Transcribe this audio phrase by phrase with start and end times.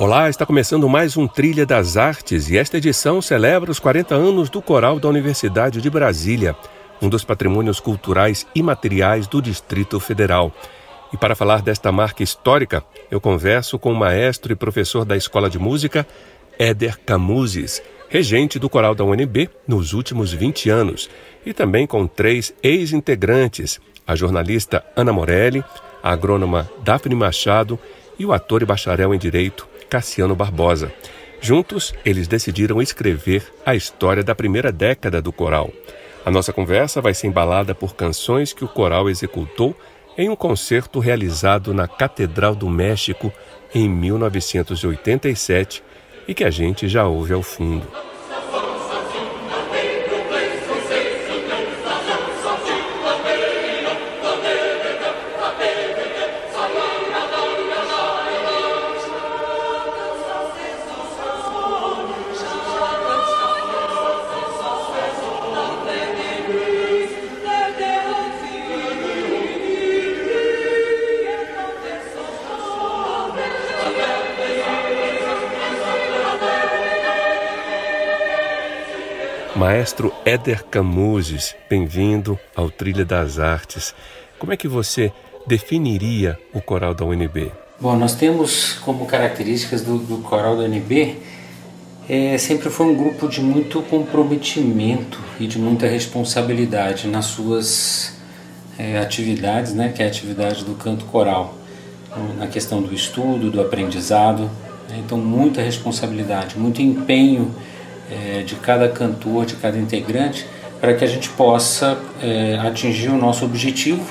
[0.00, 4.48] Olá, está começando mais um Trilha das Artes e esta edição celebra os 40 anos
[4.48, 6.56] do Coral da Universidade de Brasília,
[7.02, 10.54] um dos patrimônios culturais imateriais do Distrito Federal.
[11.12, 15.50] E para falar desta marca histórica, eu converso com o maestro e professor da Escola
[15.50, 16.06] de Música,
[16.58, 21.10] Éder Camuses, regente do coral da UNB nos últimos 20 anos,
[21.44, 25.62] e também com três ex-integrantes, a jornalista Ana Morelli,
[26.02, 27.78] a agrônoma Daphne Machado
[28.18, 30.92] e o ator e bacharel em Direito Cassiano Barbosa.
[31.40, 35.70] Juntos, eles decidiram escrever a história da primeira década do coral.
[36.24, 39.76] A nossa conversa vai ser embalada por canções que o coral executou
[40.16, 43.32] em um concerto realizado na Catedral do México
[43.74, 45.82] em 1987
[46.28, 47.86] e que a gente já ouve ao fundo.
[79.60, 83.94] Maestro Éder Camuses, bem-vindo ao Trilha das Artes.
[84.38, 85.12] Como é que você
[85.46, 87.52] definiria o coral da UNB?
[87.78, 91.18] Bom, nós temos como características do, do coral da UNB
[92.08, 98.14] é, sempre foi um grupo de muito comprometimento e de muita responsabilidade nas suas
[98.78, 101.54] é, atividades, né, que é a atividade do canto coral,
[102.38, 104.44] na questão do estudo, do aprendizado.
[104.88, 107.54] Né, então, muita responsabilidade, muito empenho
[108.10, 110.46] é, de cada cantor, de cada integrante,
[110.80, 114.04] para que a gente possa é, atingir o nosso objetivo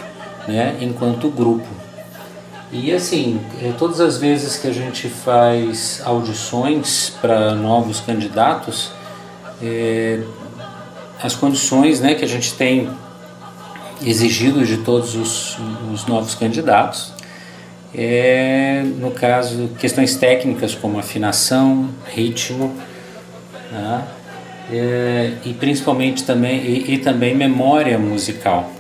[0.48, 1.68] né, enquanto grupo.
[2.72, 8.92] E assim, é, todas as vezes que a gente faz audições para novos candidatos,
[9.62, 10.22] é,
[11.22, 12.90] as condições né, que a gente tem
[14.06, 15.58] exigido de todos os,
[15.92, 17.12] os novos candidatos,
[17.94, 22.76] é, no caso, questões técnicas como afinação, ritmo,
[23.72, 24.08] né?
[24.72, 28.72] É, e principalmente também e, e também memória musical.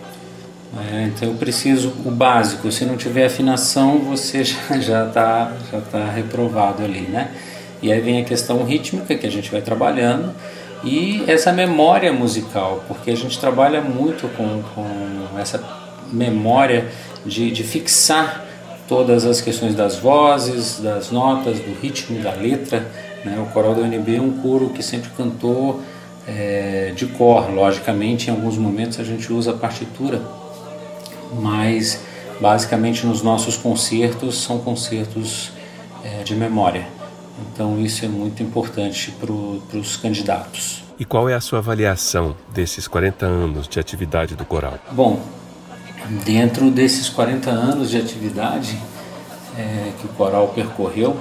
[0.92, 2.72] É, então eu preciso o básico.
[2.72, 4.44] Se não tiver afinação, você
[4.80, 7.32] já está já tá reprovado ali, né?
[7.82, 10.34] E aí vem a questão rítmica que a gente vai trabalhando
[10.84, 15.62] e essa memória musical, porque a gente trabalha muito com, com essa
[16.12, 16.88] memória
[17.26, 18.46] de, de fixar
[18.88, 22.88] todas as questões das vozes, das notas, do ritmo, da letra,
[23.24, 23.40] né?
[23.40, 25.82] O coral da UNB é um coro que sempre cantou
[26.28, 30.22] é, de cor, logicamente em alguns momentos a gente usa a partitura,
[31.42, 32.04] mas
[32.40, 35.52] basicamente nos nossos concertos são concertos
[36.04, 36.88] é, de memória.
[37.52, 39.32] Então isso é muito importante para
[39.78, 40.84] os candidatos.
[41.00, 44.78] E qual é a sua avaliação desses 40 anos de atividade do coral?
[44.92, 45.22] Bom,
[46.26, 48.78] dentro desses 40 anos de atividade
[49.58, 51.18] é, que o coral percorreu,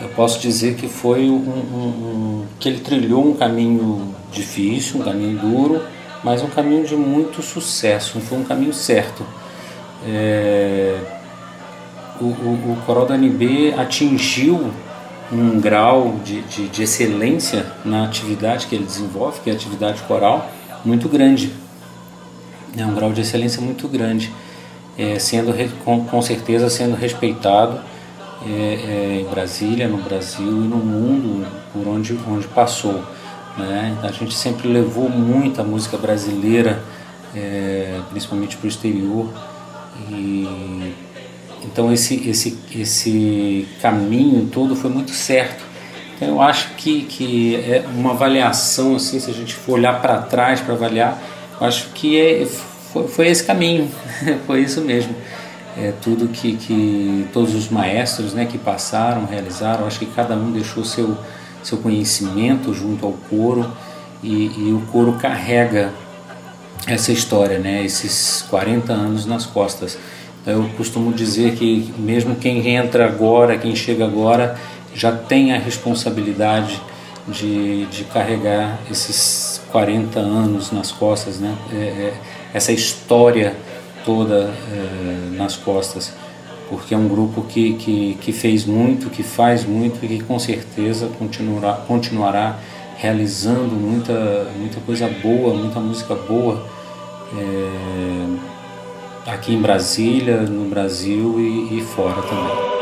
[0.00, 5.04] eu posso dizer que foi um, um, um, que ele trilhou um caminho difícil, um
[5.04, 5.82] caminho duro,
[6.22, 9.24] mas um caminho de muito sucesso, foi um caminho certo.
[10.06, 10.98] É,
[12.20, 14.70] o, o, o Coral da NB atingiu
[15.32, 20.02] um grau de, de, de, excelência na atividade que ele desenvolve, que é a atividade
[20.02, 20.50] coral,
[20.84, 21.52] muito grande.
[22.76, 24.32] É um grau de excelência muito grande,
[24.98, 25.52] é, sendo
[25.84, 27.80] com, com certeza sendo respeitado
[28.46, 33.02] é, é, em Brasília, no Brasil e no mundo por onde, onde passou.
[33.56, 33.96] Né?
[34.02, 36.82] A gente sempre levou muito a música brasileira,
[37.34, 39.28] é, principalmente para o exterior.
[40.10, 40.94] E,
[41.64, 45.64] então esse, esse, esse caminho todo foi muito certo.
[46.16, 50.18] Então eu acho que, que é uma avaliação, assim, se a gente for olhar para
[50.18, 51.20] trás para avaliar,
[51.60, 53.90] eu acho que é, foi, foi esse caminho,
[54.46, 55.14] foi isso mesmo
[55.76, 60.52] é, tudo que, que todos os maestros né, que passaram, realizaram, acho que cada um
[60.52, 61.16] deixou seu,
[61.62, 63.70] seu conhecimento junto ao coro
[64.22, 65.92] e, e o coro carrega
[66.86, 69.98] essa história, né, esses 40 anos nas costas.
[70.42, 74.56] Então, eu costumo dizer que mesmo quem entra agora, quem chega agora,
[74.94, 76.80] já tem a responsabilidade
[77.26, 81.56] de, de carregar esses 40 anos nas costas, né?
[81.72, 82.14] É, é,
[82.52, 83.56] essa história
[84.04, 86.12] toda é, nas costas,
[86.68, 90.38] porque é um grupo que, que, que fez muito, que faz muito e que com
[90.38, 92.58] certeza continuará, continuará
[92.96, 96.66] realizando muita, muita coisa boa, muita música boa
[97.36, 102.73] é, aqui em Brasília, no Brasil e, e fora também.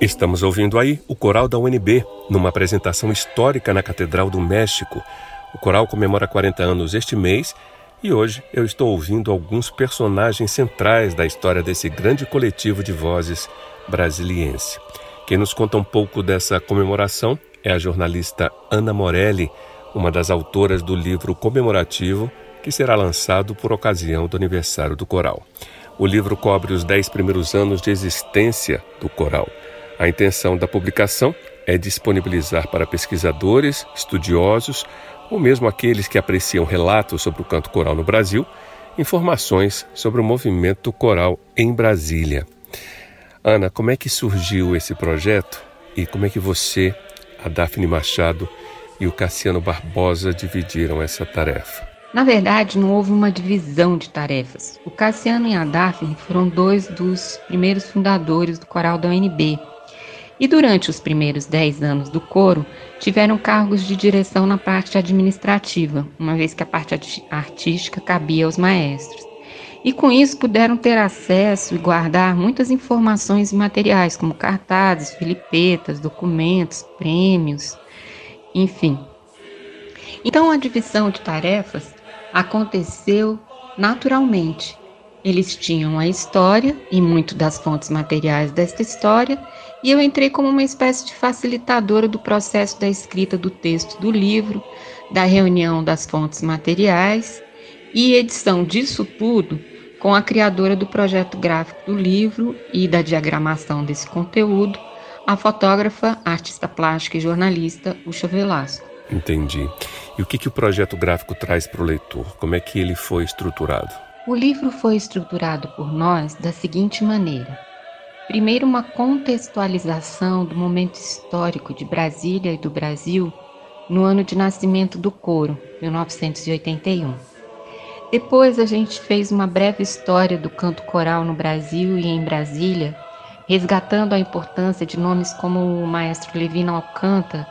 [0.00, 5.02] Estamos ouvindo aí o coral da UNB, numa apresentação histórica na Catedral do México.
[5.54, 7.54] O coral comemora 40 anos este mês
[8.02, 13.46] e hoje eu estou ouvindo alguns personagens centrais da história desse grande coletivo de vozes
[13.88, 14.78] brasiliense.
[15.26, 19.50] Quem nos conta um pouco dessa comemoração é a jornalista Ana Morelli,
[19.94, 22.32] uma das autoras do livro comemorativo
[22.62, 25.42] que será lançado por ocasião do aniversário do coral.
[25.98, 29.46] O livro cobre os dez primeiros anos de existência do coral.
[30.00, 31.34] A intenção da publicação
[31.66, 34.86] é disponibilizar para pesquisadores, estudiosos
[35.30, 38.46] ou mesmo aqueles que apreciam relatos sobre o canto coral no Brasil,
[38.96, 42.46] informações sobre o movimento coral em Brasília.
[43.44, 45.62] Ana, como é que surgiu esse projeto
[45.94, 46.94] e como é que você,
[47.44, 48.48] a Daphne Machado
[48.98, 51.86] e o Cassiano Barbosa dividiram essa tarefa?
[52.14, 54.80] Na verdade, não houve uma divisão de tarefas.
[54.82, 59.60] O Cassiano e a Daphne foram dois dos primeiros fundadores do coral da UNB,
[60.40, 62.64] e durante os primeiros dez anos do coro,
[62.98, 66.94] tiveram cargos de direção na parte administrativa, uma vez que a parte
[67.30, 69.22] artística cabia aos maestros.
[69.84, 76.00] E com isso puderam ter acesso e guardar muitas informações e materiais, como cartazes, filipetas,
[76.00, 77.78] documentos, prêmios,
[78.54, 78.98] enfim.
[80.24, 81.94] Então a divisão de tarefas
[82.32, 83.38] aconteceu
[83.76, 84.79] naturalmente.
[85.24, 89.38] Eles tinham a história e muito das fontes materiais desta história
[89.82, 94.10] e eu entrei como uma espécie de facilitadora do processo da escrita do texto do
[94.10, 94.62] livro,
[95.10, 97.42] da reunião das fontes materiais
[97.92, 99.60] e edição disso tudo
[99.98, 104.78] com a criadora do projeto gráfico do livro e da diagramação desse conteúdo,
[105.26, 108.88] a fotógrafa, artista plástica e jornalista Ucha Velasco.
[109.12, 109.68] Entendi.
[110.16, 112.36] E o que, que o projeto gráfico traz para o leitor?
[112.36, 114.09] Como é que ele foi estruturado?
[114.30, 117.58] O livro foi estruturado por nós da seguinte maneira.
[118.28, 123.32] Primeiro, uma contextualização do momento histórico de Brasília e do Brasil
[123.88, 127.16] no ano de nascimento do coro, 1981.
[128.12, 132.94] Depois, a gente fez uma breve história do canto coral no Brasil e em Brasília,
[133.48, 137.48] resgatando a importância de nomes como o maestro Levino Alcântara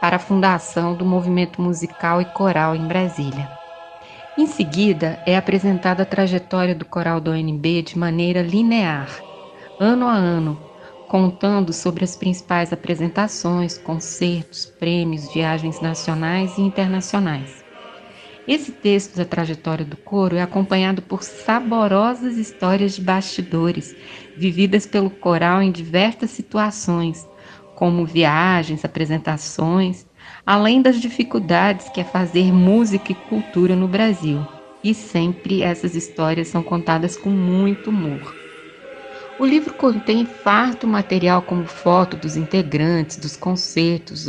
[0.00, 3.53] para a fundação do movimento musical e coral em Brasília.
[4.36, 9.24] Em seguida, é apresentada a trajetória do coral do ONB de maneira linear
[9.78, 10.68] ano a ano,
[11.06, 17.64] contando sobre as principais apresentações, concertos, prêmios, viagens nacionais e internacionais.
[18.46, 23.94] Esse texto da trajetória do coro é acompanhado por saborosas histórias de bastidores,
[24.36, 27.28] vividas pelo coral em diversas situações,
[27.74, 30.06] como viagens, apresentações,
[30.46, 34.46] além das dificuldades que é fazer música e cultura no Brasil.
[34.82, 38.34] E sempre essas histórias são contadas com muito humor.
[39.38, 44.28] O livro contém farto material como foto dos integrantes, dos concertos,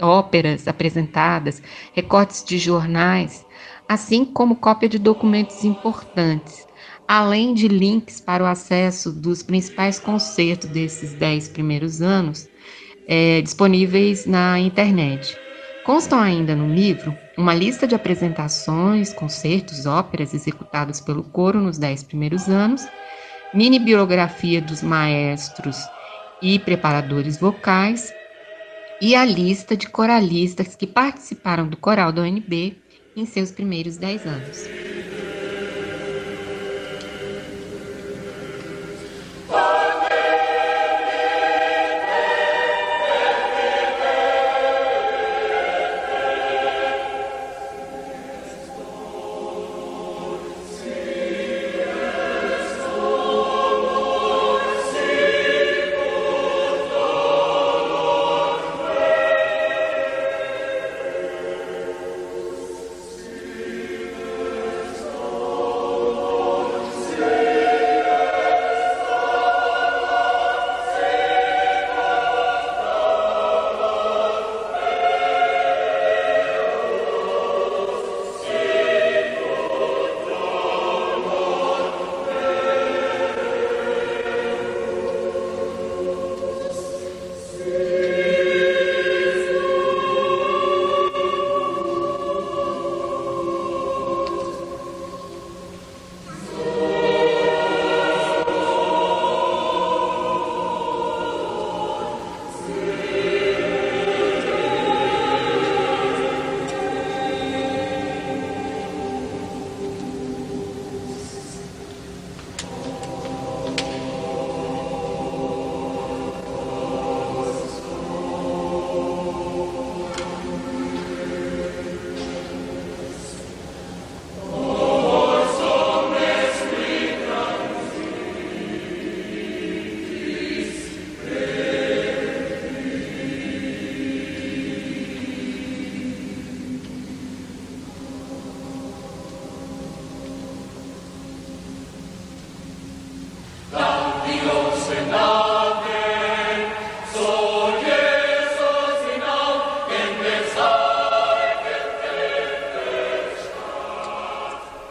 [0.00, 3.44] óperas apresentadas, recortes de jornais,
[3.88, 6.66] assim como cópia de documentos importantes,
[7.06, 12.48] além de links para o acesso dos principais concertos desses dez primeiros anos
[13.06, 15.36] é, disponíveis na internet.
[15.84, 22.02] Constam ainda no livro uma lista de apresentações, concertos, óperas executadas pelo coro nos dez
[22.02, 22.86] primeiros anos,
[23.52, 25.76] mini biografia dos maestros
[26.40, 28.12] e preparadores vocais
[29.00, 32.76] e a lista de coralistas que participaram do coral da UNB
[33.16, 34.66] em seus primeiros dez anos.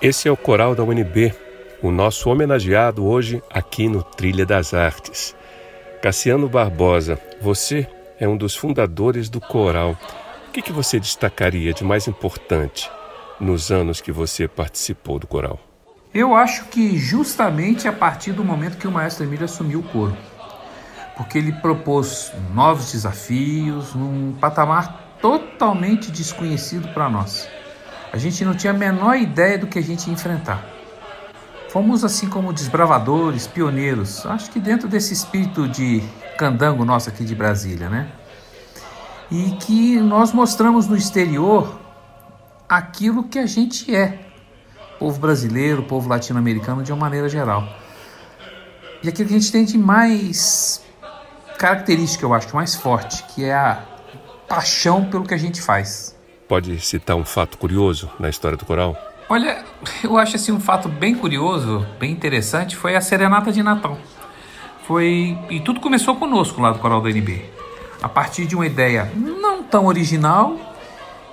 [0.03, 1.33] Esse é o coral da UNB,
[1.81, 5.33] o nosso homenageado hoje aqui no Trilha das Artes.
[6.01, 7.87] Cassiano Barbosa, você
[8.19, 9.97] é um dos fundadores do coral.
[10.49, 12.91] O que, que você destacaria de mais importante
[13.39, 15.57] nos anos que você participou do coral?
[16.13, 20.17] Eu acho que justamente a partir do momento que o maestro Emílio assumiu o coro,
[21.15, 27.47] porque ele propôs novos desafios num patamar totalmente desconhecido para nós.
[28.13, 30.63] A gente não tinha a menor ideia do que a gente ia enfrentar.
[31.69, 36.03] Fomos assim como desbravadores, pioneiros, acho que dentro desse espírito de
[36.37, 38.11] candango nosso aqui de Brasília, né?
[39.31, 41.79] E que nós mostramos no exterior
[42.69, 44.19] aquilo que a gente é,
[44.99, 47.67] povo brasileiro, povo latino-americano de uma maneira geral.
[49.01, 50.83] E aquilo que a gente tem de mais
[51.57, 53.83] característica, eu acho, mais forte, que é a
[54.47, 56.13] paixão pelo que a gente faz
[56.47, 58.97] pode citar um fato curioso na história do coral?
[59.29, 59.63] Olha,
[60.03, 63.97] eu acho assim um fato bem curioso, bem interessante, foi a serenata de Natal.
[64.85, 67.43] Foi e tudo começou conosco lá do coral da NB.
[68.01, 70.57] A partir de uma ideia não tão original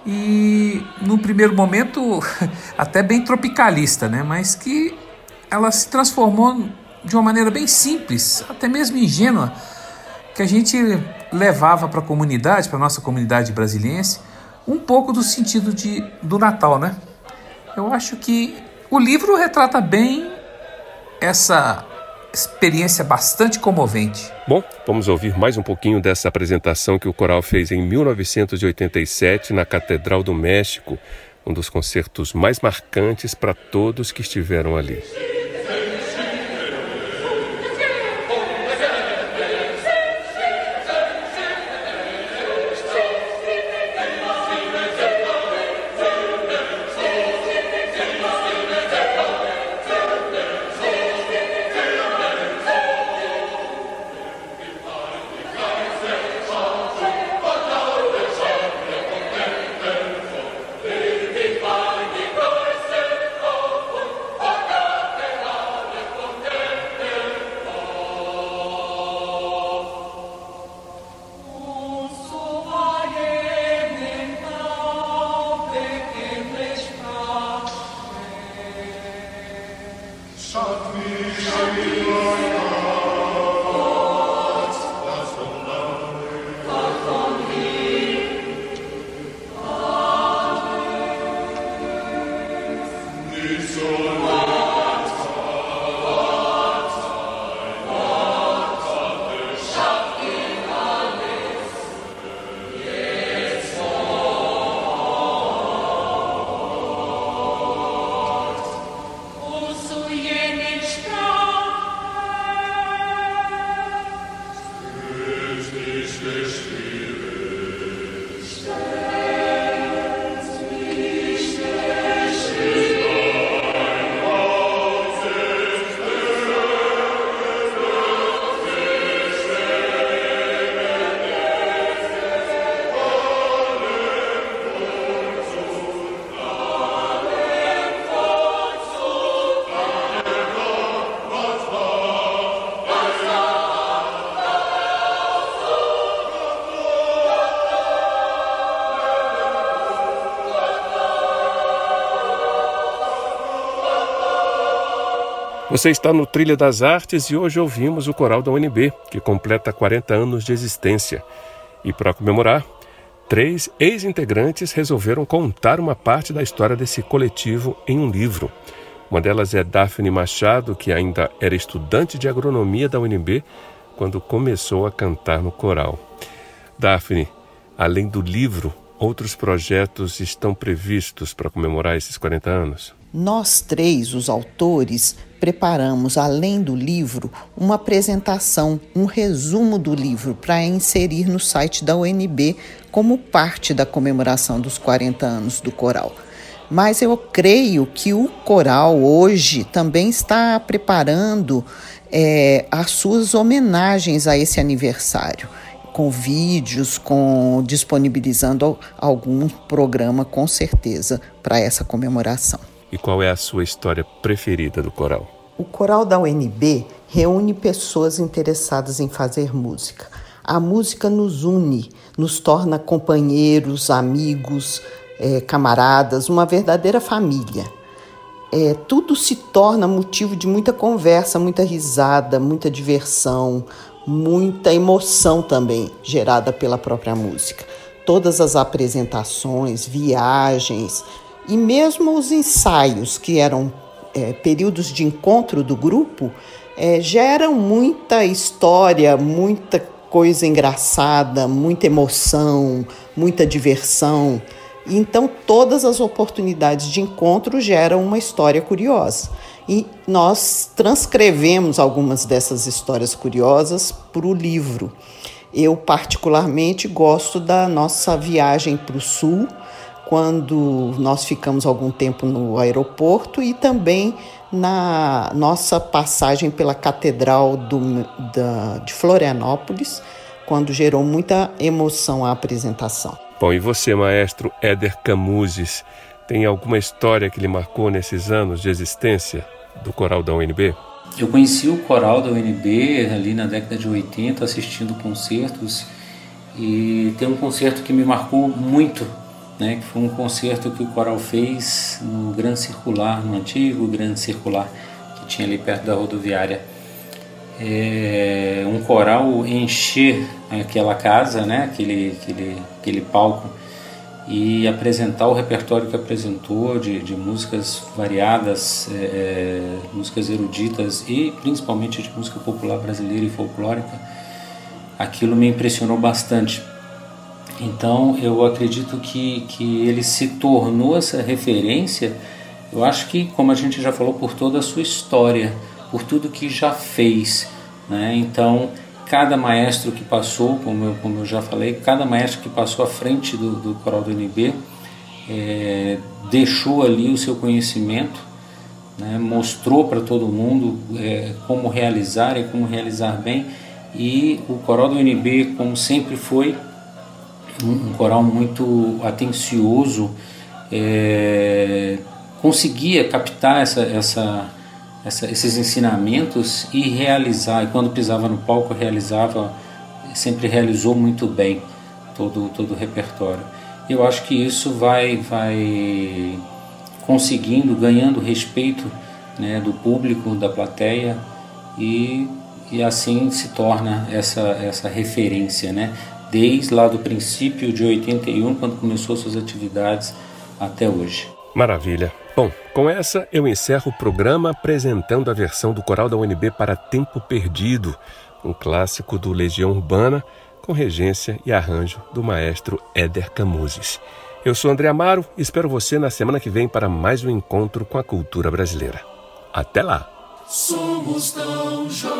[0.06, 2.20] e no primeiro momento
[2.78, 4.22] até bem tropicalista, né?
[4.22, 4.96] Mas que
[5.50, 6.68] ela se transformou
[7.04, 9.52] de uma maneira bem simples, até mesmo ingênua,
[10.34, 10.76] que a gente
[11.32, 14.20] levava para a comunidade, para nossa comunidade brasiliense,
[14.70, 16.94] um pouco do sentido de, do Natal, né?
[17.76, 18.56] Eu acho que
[18.88, 20.30] o livro retrata bem
[21.20, 21.84] essa
[22.32, 24.30] experiência bastante comovente.
[24.46, 29.66] Bom, vamos ouvir mais um pouquinho dessa apresentação que o coral fez em 1987 na
[29.66, 30.96] Catedral do México,
[31.44, 35.02] um dos concertos mais marcantes para todos que estiveram ali.
[155.70, 159.72] Você está no Trilha das Artes e hoje ouvimos o coral da UNB, que completa
[159.72, 161.22] 40 anos de existência.
[161.84, 162.66] E para comemorar,
[163.28, 168.50] três ex-integrantes resolveram contar uma parte da história desse coletivo em um livro.
[169.08, 173.44] Uma delas é Daphne Machado, que ainda era estudante de agronomia da UNB
[173.96, 175.96] quando começou a cantar no coral.
[176.76, 177.28] Daphne,
[177.78, 182.92] além do livro, outros projetos estão previstos para comemorar esses 40 anos?
[183.14, 190.62] Nós três, os autores, preparamos, além do livro, uma apresentação, um resumo do livro para
[190.62, 192.56] inserir no site da UNB
[192.92, 196.14] como parte da comemoração dos 40 anos do coral.
[196.70, 201.64] Mas eu creio que o coral hoje também está preparando
[202.12, 205.48] é, as suas homenagens a esse aniversário
[205.92, 212.60] com vídeos, com disponibilizando algum programa com certeza para essa comemoração.
[212.92, 215.26] E qual é a sua história preferida do coral?
[215.56, 220.08] O coral da UNB reúne pessoas interessadas em fazer música.
[220.42, 224.82] A música nos une, nos torna companheiros, amigos,
[225.18, 227.64] é, camaradas, uma verdadeira família.
[228.52, 233.64] É, tudo se torna motivo de muita conversa, muita risada, muita diversão,
[234.04, 237.64] muita emoção também gerada pela própria música.
[238.04, 241.04] Todas as apresentações, viagens,
[241.48, 243.72] e mesmo os ensaios, que eram
[244.14, 246.30] é, períodos de encontro do grupo,
[246.76, 252.84] é, geram muita história, muita coisa engraçada, muita emoção,
[253.16, 254.40] muita diversão.
[254.86, 259.30] Então, todas as oportunidades de encontro geram uma história curiosa.
[259.68, 264.92] E nós transcrevemos algumas dessas histórias curiosas para o livro.
[265.54, 269.46] Eu, particularmente, gosto da nossa viagem para o sul,
[270.10, 274.12] quando nós ficamos algum tempo no aeroporto e também
[274.50, 280.02] na nossa passagem pela Catedral do, da, de Florianópolis,
[280.46, 283.16] quando gerou muita emoção a apresentação.
[283.40, 285.84] Bom, e você, maestro Éder Camuses,
[286.26, 289.46] tem alguma história que lhe marcou nesses anos de existência
[289.84, 290.74] do coral da UNB?
[291.16, 295.86] Eu conheci o coral da UNB ali na década de 80, assistindo concertos,
[296.58, 299.06] e tem um concerto que me marcou muito
[299.60, 304.18] né, que foi um concerto que o coral fez no Grande Circular, no antigo Grande
[304.18, 304.66] Circular,
[305.16, 306.62] que tinha ali perto da rodoviária.
[307.60, 313.50] É, um coral encher aquela casa, né, aquele, aquele, aquele palco,
[314.26, 321.34] e apresentar o repertório que apresentou de, de músicas variadas, é, é músicas eruditas e
[321.42, 324.00] principalmente de música popular brasileira e folclórica,
[324.98, 326.62] aquilo me impressionou bastante
[327.60, 332.16] então eu acredito que, que ele se tornou essa referência,
[332.72, 335.52] eu acho que, como a gente já falou, por toda a sua história,
[335.90, 337.48] por tudo que já fez.
[337.88, 338.14] Né?
[338.16, 338.70] Então,
[339.06, 342.88] cada maestro que passou, como eu, como eu já falei, cada maestro que passou à
[342.88, 344.54] frente do, do Coral do NB
[345.28, 345.98] é,
[346.30, 348.20] deixou ali o seu conhecimento,
[348.96, 349.18] né?
[349.18, 353.46] mostrou para todo mundo é, como realizar e como realizar bem.
[353.92, 356.54] E o Coral do NB, como sempre foi,
[357.62, 360.10] um, coral muito atencioso,
[360.70, 361.98] é,
[362.40, 364.48] conseguia captar essa, essa,
[365.04, 367.64] essa, esses ensinamentos e realizar.
[367.64, 369.52] E quando pisava no palco, realizava,
[370.14, 371.62] sempre realizou muito bem
[372.16, 373.42] todo, todo o repertório.
[373.88, 376.38] Eu acho que isso vai, vai
[377.06, 378.84] conseguindo, ganhando respeito
[379.38, 381.18] né, do público, da plateia
[381.78, 382.28] e,
[382.70, 385.92] e assim se torna essa, essa referência, né?
[386.30, 390.14] Desde lá do princípio de 81, quando começou suas atividades,
[390.58, 391.28] até hoje.
[391.54, 392.12] Maravilha.
[392.36, 396.76] Bom, com essa eu encerro o programa apresentando a versão do coral da UNB para
[396.76, 397.96] Tempo Perdido,
[398.44, 400.24] um clássico do Legião Urbana,
[400.62, 404.00] com regência e arranjo do maestro Éder Camuses.
[404.44, 407.84] Eu sou André Amaro e espero você na semana que vem para mais um encontro
[407.84, 409.04] com a cultura brasileira.
[409.52, 410.08] Até lá!
[410.46, 412.19] Somos tão jovens.